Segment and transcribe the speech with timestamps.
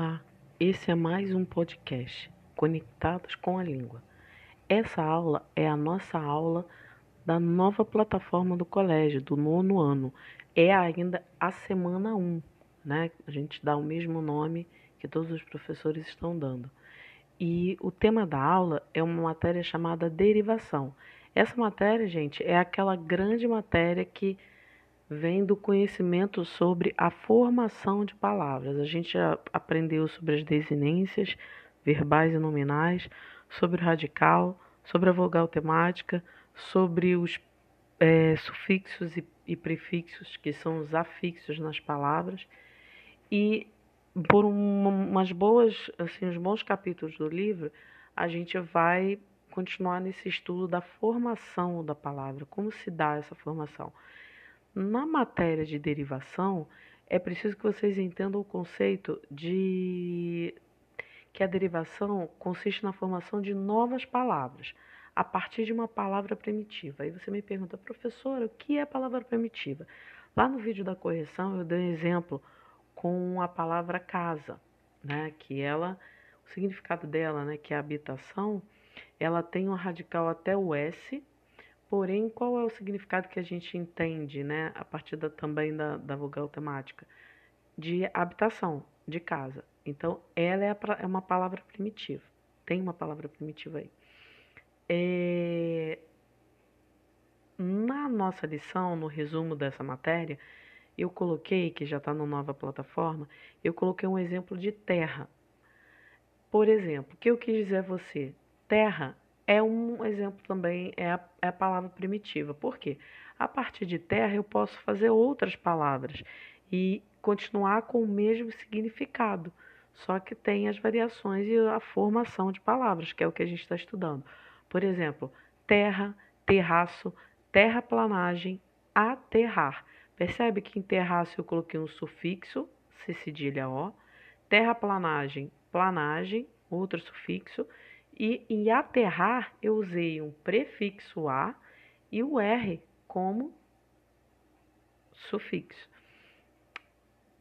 [0.00, 0.18] Olá,
[0.58, 4.02] esse é mais um podcast Conectados com a Língua.
[4.66, 6.66] Essa aula é a nossa aula
[7.26, 10.10] da nova plataforma do colégio, do nono ano.
[10.56, 12.42] É ainda a semana 1,
[12.82, 13.10] né?
[13.28, 14.66] A gente dá o mesmo nome
[14.98, 16.70] que todos os professores estão dando.
[17.38, 20.94] E o tema da aula é uma matéria chamada derivação.
[21.34, 24.38] Essa matéria, gente, é aquela grande matéria que
[25.10, 28.78] vem do conhecimento sobre a formação de palavras.
[28.78, 31.36] A gente já aprendeu sobre as desinências
[31.84, 33.10] verbais e nominais,
[33.48, 36.22] sobre o radical, sobre a vogal temática,
[36.54, 37.40] sobre os
[37.98, 42.46] é, sufixos e, e prefixos, que são os afixos nas palavras.
[43.32, 43.66] E
[44.28, 47.72] por umas boas, assim, uns bons capítulos do livro,
[48.14, 49.18] a gente vai
[49.50, 53.92] continuar nesse estudo da formação da palavra, como se dá essa formação.
[54.74, 56.66] Na matéria de derivação,
[57.06, 60.54] é preciso que vocês entendam o conceito de
[61.32, 64.74] que a derivação consiste na formação de novas palavras
[65.14, 67.02] a partir de uma palavra primitiva.
[67.02, 69.86] Aí você me pergunta, professora, o que é palavra primitiva?
[70.36, 72.40] Lá no vídeo da correção eu dei um exemplo
[72.94, 74.60] com a palavra casa,
[75.02, 75.32] né?
[75.38, 75.98] Que ela,
[76.46, 77.56] o significado dela, né?
[77.56, 78.62] Que é habitação,
[79.18, 81.22] ela tem um radical até o S
[81.90, 85.96] Porém, qual é o significado que a gente entende, né, a partir da, também da,
[85.96, 87.04] da vogal temática?
[87.76, 89.64] De habitação, de casa.
[89.84, 92.22] Então, ela é, é uma palavra primitiva.
[92.64, 93.90] Tem uma palavra primitiva aí.
[94.88, 95.98] É,
[97.58, 100.38] na nossa lição, no resumo dessa matéria,
[100.96, 103.28] eu coloquei, que já está na nova plataforma,
[103.64, 105.28] eu coloquei um exemplo de terra.
[106.52, 108.32] Por exemplo, o que eu quis dizer a você?
[108.68, 109.16] Terra
[109.50, 112.54] é um exemplo também, é a, é a palavra primitiva.
[112.54, 112.96] Por quê?
[113.36, 116.22] A partir de terra eu posso fazer outras palavras
[116.70, 119.52] e continuar com o mesmo significado,
[119.92, 123.46] só que tem as variações e a formação de palavras, que é o que a
[123.46, 124.22] gente está estudando.
[124.68, 125.32] Por exemplo,
[125.66, 126.14] terra,
[126.46, 127.12] terraço,
[127.50, 128.60] terraplanagem,
[128.94, 129.84] aterrar.
[130.14, 132.68] Percebe que em terraço eu coloquei um sufixo,
[133.04, 133.92] C cedilha O,
[134.48, 137.66] terraplanagem, planagem, outro sufixo,
[138.20, 141.54] e em aterrar, eu usei um prefixo a
[142.12, 143.50] e o r como
[145.30, 145.88] sufixo.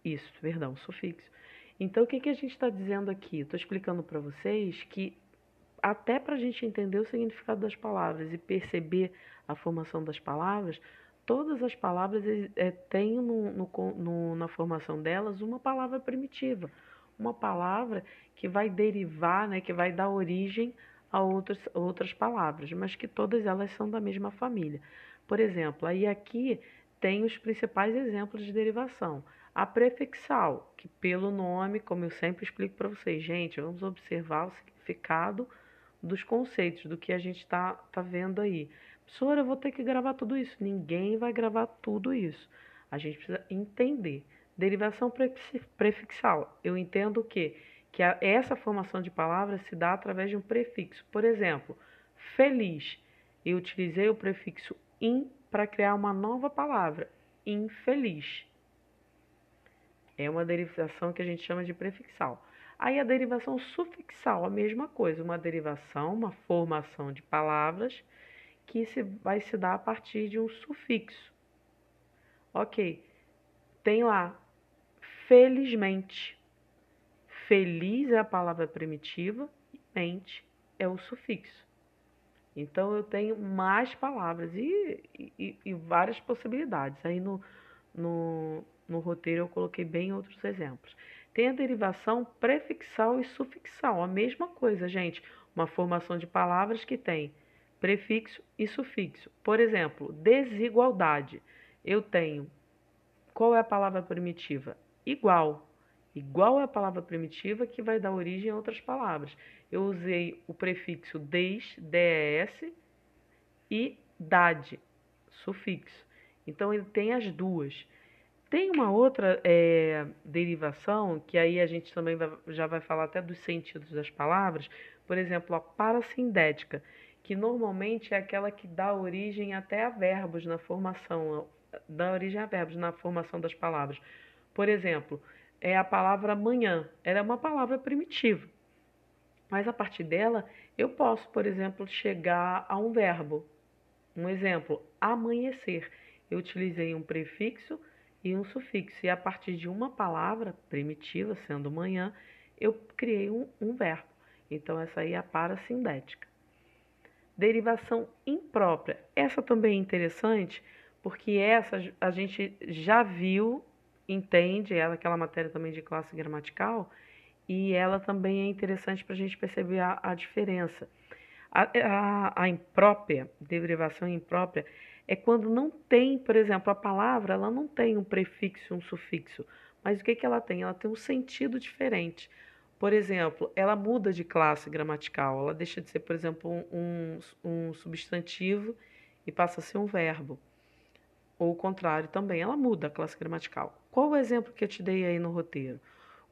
[0.05, 1.29] Isso, perdão, sufixo.
[1.77, 3.41] Então, o que, que a gente está dizendo aqui?
[3.41, 5.17] Estou explicando para vocês que,
[5.83, 9.11] até para a gente entender o significado das palavras e perceber
[9.49, 10.79] a formação das palavras,
[11.25, 12.23] todas as palavras
[12.55, 16.71] é, têm no, no, no, na formação delas uma palavra primitiva
[17.19, 18.03] uma palavra
[18.35, 20.73] que vai derivar, né, que vai dar origem
[21.11, 24.81] a outras, outras palavras, mas que todas elas são da mesma família.
[25.27, 26.59] Por exemplo, aí aqui
[26.99, 29.23] tem os principais exemplos de derivação.
[29.53, 34.51] A prefixal, que pelo nome, como eu sempre explico para vocês, gente, vamos observar o
[34.51, 35.47] significado
[36.01, 38.69] dos conceitos, do que a gente está tá vendo aí.
[39.05, 40.55] Professora, eu vou ter que gravar tudo isso.
[40.59, 42.49] Ninguém vai gravar tudo isso.
[42.89, 44.23] A gente precisa entender.
[44.59, 45.11] Derivação
[45.77, 46.59] prefixal.
[46.63, 47.55] Eu entendo que
[47.91, 51.05] que a, essa formação de palavras se dá através de um prefixo.
[51.11, 51.77] Por exemplo,
[52.35, 52.99] feliz.
[53.45, 57.09] Eu utilizei o prefixo in para criar uma nova palavra,
[57.45, 58.45] infeliz.
[60.17, 62.45] É uma derivação que a gente chama de prefixal.
[62.77, 68.03] Aí a derivação sufixal, a mesma coisa, uma derivação, uma formação de palavras
[68.65, 71.33] que se, vai se dar a partir de um sufixo.
[72.53, 73.03] Ok,
[73.83, 74.37] tem lá
[75.29, 76.35] felizmente.
[77.47, 80.43] Feliz é a palavra primitiva e mente
[80.79, 81.67] é o sufixo.
[82.55, 85.03] Então eu tenho mais palavras e,
[85.37, 86.97] e, e várias possibilidades.
[87.05, 87.39] Aí no,
[87.93, 90.95] no, no roteiro eu coloquei bem outros exemplos.
[91.31, 95.21] Tem a derivação prefixal e sufixal, a mesma coisa, gente.
[95.55, 97.31] Uma formação de palavras que tem
[97.79, 99.29] prefixo e sufixo.
[99.43, 101.41] Por exemplo, desigualdade.
[101.85, 102.49] Eu tenho.
[103.31, 104.75] Qual é a palavra primitiva?
[105.05, 105.67] Igual.
[106.15, 109.35] Igual é a palavra primitiva que vai dar origem a outras palavras.
[109.71, 112.51] Eu usei o prefixo des, des
[113.69, 114.79] e dade,
[115.29, 116.05] sufixo.
[116.45, 117.85] Então ele tem as duas.
[118.49, 123.21] Tem uma outra é, derivação, que aí a gente também vai, já vai falar até
[123.21, 124.67] dos sentidos das palavras,
[125.05, 126.81] por exemplo, a parasindética,
[127.21, 131.47] que normalmente é aquela que dá origem até a verbos na formação,
[131.87, 133.99] dá origem a verbos na formação das palavras.
[134.53, 135.21] Por exemplo,
[135.61, 136.87] é a palavra manhã.
[137.03, 138.47] Ela é uma palavra primitiva.
[139.49, 140.45] Mas a partir dela,
[140.77, 143.45] eu posso, por exemplo, chegar a um verbo.
[144.15, 145.89] Um exemplo, amanhecer.
[146.29, 147.79] Eu utilizei um prefixo
[148.23, 148.97] e um sufixo.
[149.03, 152.13] E a partir de uma palavra primitiva, sendo manhã,
[152.59, 154.07] eu criei um, um verbo.
[154.51, 156.27] Então, essa aí é a parasindética.
[157.37, 158.99] Derivação imprópria.
[159.15, 160.61] Essa também é interessante,
[161.01, 163.63] porque essa a gente já viu,
[164.11, 166.89] entende, ela aquela matéria também de classe gramatical,
[167.47, 170.87] e ela também é interessante para a gente perceber a, a diferença.
[171.51, 174.65] A, a, a, imprópria, derivação imprópria,
[175.07, 179.43] é quando não tem, por exemplo, a palavra, ela não tem um prefixo, um sufixo,
[179.83, 180.61] mas o que, que ela tem?
[180.61, 182.29] Ela tem um sentido diferente.
[182.77, 187.73] Por exemplo, ela muda de classe gramatical, ela deixa de ser, por exemplo, um, um
[187.73, 188.75] substantivo
[189.25, 190.39] e passa a ser um verbo.
[191.39, 193.81] Ou o contrário também, ela muda a classe gramatical.
[193.89, 195.79] Qual o exemplo que eu te dei aí no roteiro?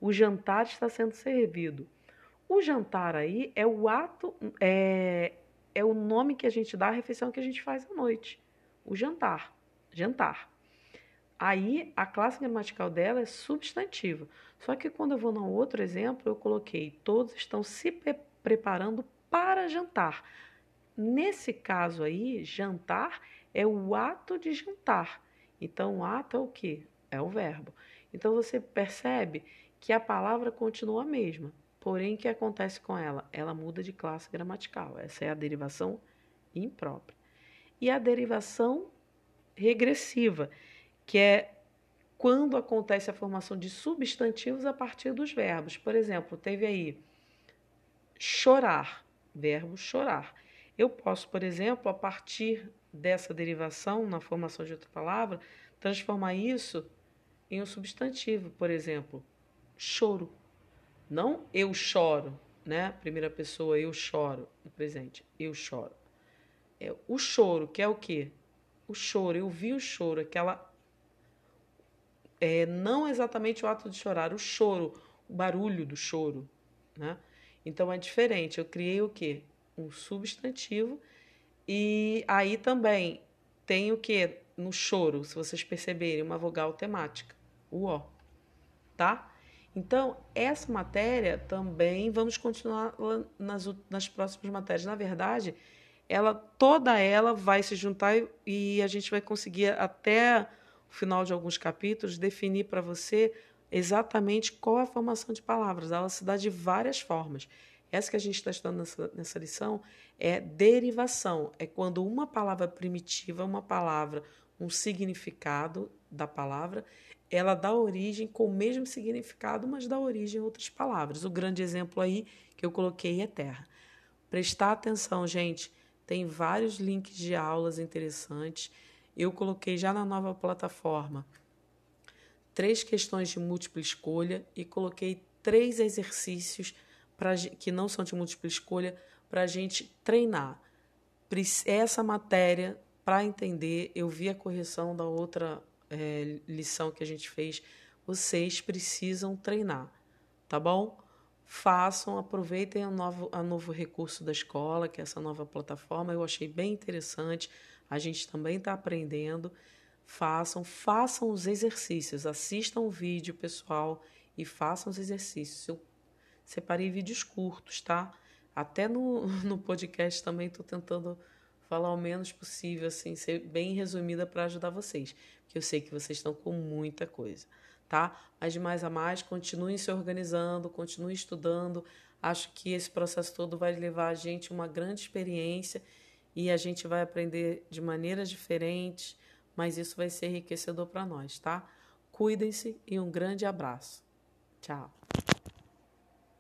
[0.01, 1.88] O jantar está sendo servido.
[2.48, 5.33] O jantar aí é o ato, é,
[5.74, 8.38] é o nome que a gente dá à refeição que a gente faz à noite.
[8.86, 9.56] O jantar.
[9.94, 10.50] Jantar.
[11.39, 14.27] Aí a classe gramatical dela é substantiva.
[14.60, 19.03] Só que quando eu vou no outro exemplo, eu coloquei todos estão se pre preparando
[19.30, 20.24] para jantar.
[20.95, 23.21] Nesse caso aí, jantar
[23.57, 25.19] é o ato de jantar.
[25.59, 26.86] Então, o ato é o que?
[27.09, 27.74] É o verbo.
[28.13, 29.44] Então, você percebe
[29.80, 33.27] que a palavra continua a mesma, porém o que acontece com ela?
[33.33, 35.00] Ela muda de classe gramatical.
[35.00, 36.00] Essa é a derivação
[36.54, 37.18] imprópria.
[37.81, 38.92] E a derivação
[39.56, 40.51] regressiva,
[41.03, 41.56] que é
[42.15, 45.77] quando acontece a formação de substantivos a partir dos verbos.
[45.77, 46.95] Por exemplo, teve aí
[48.19, 49.03] chorar,
[49.33, 50.36] verbo chorar.
[50.77, 55.39] Eu posso, por exemplo, a partir dessa derivação na formação de outra palavra,
[55.79, 56.85] transformar isso
[57.49, 59.23] em um substantivo, por exemplo,
[59.77, 60.31] choro.
[61.09, 62.91] Não eu choro, né?
[62.99, 65.94] Primeira pessoa, eu choro, no presente, eu choro.
[66.79, 68.31] É o choro, que é o quê?
[68.88, 70.63] O choro, eu vi o choro, aquela.
[72.39, 74.93] É, não exatamente o ato de chorar, o choro,
[75.27, 76.47] o barulho do choro,
[76.95, 77.17] né?
[77.65, 78.59] Então é diferente.
[78.59, 79.41] Eu criei o quê?
[79.77, 81.01] Um substantivo
[81.67, 83.21] e aí também
[83.65, 87.35] tem o que no choro, se vocês perceberem, uma vogal temática,
[87.69, 88.03] o ó,
[88.95, 89.31] tá?
[89.75, 92.95] Então, essa matéria também vamos continuar
[93.37, 94.85] nas, nas próximas matérias.
[94.85, 95.53] Na verdade,
[96.09, 100.47] ela toda ela vai se juntar e a gente vai conseguir até
[100.89, 103.31] o final de alguns capítulos definir para você
[103.71, 105.91] exatamente qual é a formação de palavras.
[105.91, 107.47] Ela se dá de várias formas.
[107.92, 109.81] Essa que a gente está estudando nessa, nessa lição
[110.19, 111.51] é derivação.
[111.57, 114.24] É quando uma palavra primitiva, uma palavra,
[114.60, 116.86] um significado da palavra,
[117.30, 121.24] ela dá origem com o mesmo significado, mas dá origem a outras palavras.
[121.24, 122.25] O grande exemplo aí
[122.56, 123.68] que eu coloquei é terra.
[124.30, 125.72] Prestar atenção, gente,
[126.06, 128.72] tem vários links de aulas interessantes.
[129.16, 131.25] Eu coloquei já na nova plataforma
[132.57, 136.74] três questões de múltipla escolha e coloquei três exercícios
[137.17, 138.95] pra, que não são de múltipla escolha
[139.27, 140.61] para a gente treinar.
[141.65, 147.29] Essa matéria, para entender, eu vi a correção da outra é, lição que a gente
[147.29, 147.61] fez,
[148.05, 149.91] vocês precisam treinar,
[150.47, 150.97] tá bom?
[151.43, 156.11] Façam, aproveitem o novo, a novo recurso da escola, que é essa nova plataforma.
[156.11, 157.49] Eu achei bem interessante.
[157.89, 159.51] A gente também está aprendendo.
[160.05, 164.01] Façam, façam os exercícios, assistam o vídeo, pessoal,
[164.37, 165.77] e façam os exercícios.
[166.48, 168.12] Separei vídeos curtos, tá?
[168.56, 171.20] Até no, no podcast também estou tentando
[171.70, 175.13] falar o menos possível, assim, ser bem resumida para ajudar vocês,
[175.44, 177.46] porque eu sei que vocês estão com muita coisa,
[177.89, 178.18] tá?
[178.39, 181.84] Mas de mais a mais, continuem se organizando, continuem estudando.
[182.22, 185.84] Acho que esse processo todo vai levar a gente uma grande experiência
[186.34, 189.20] e a gente vai aprender de maneiras diferentes,
[189.54, 191.68] mas isso vai ser enriquecedor para nós, tá?
[192.10, 194.01] Cuidem-se e um grande abraço.
[194.62, 194.89] Tchau.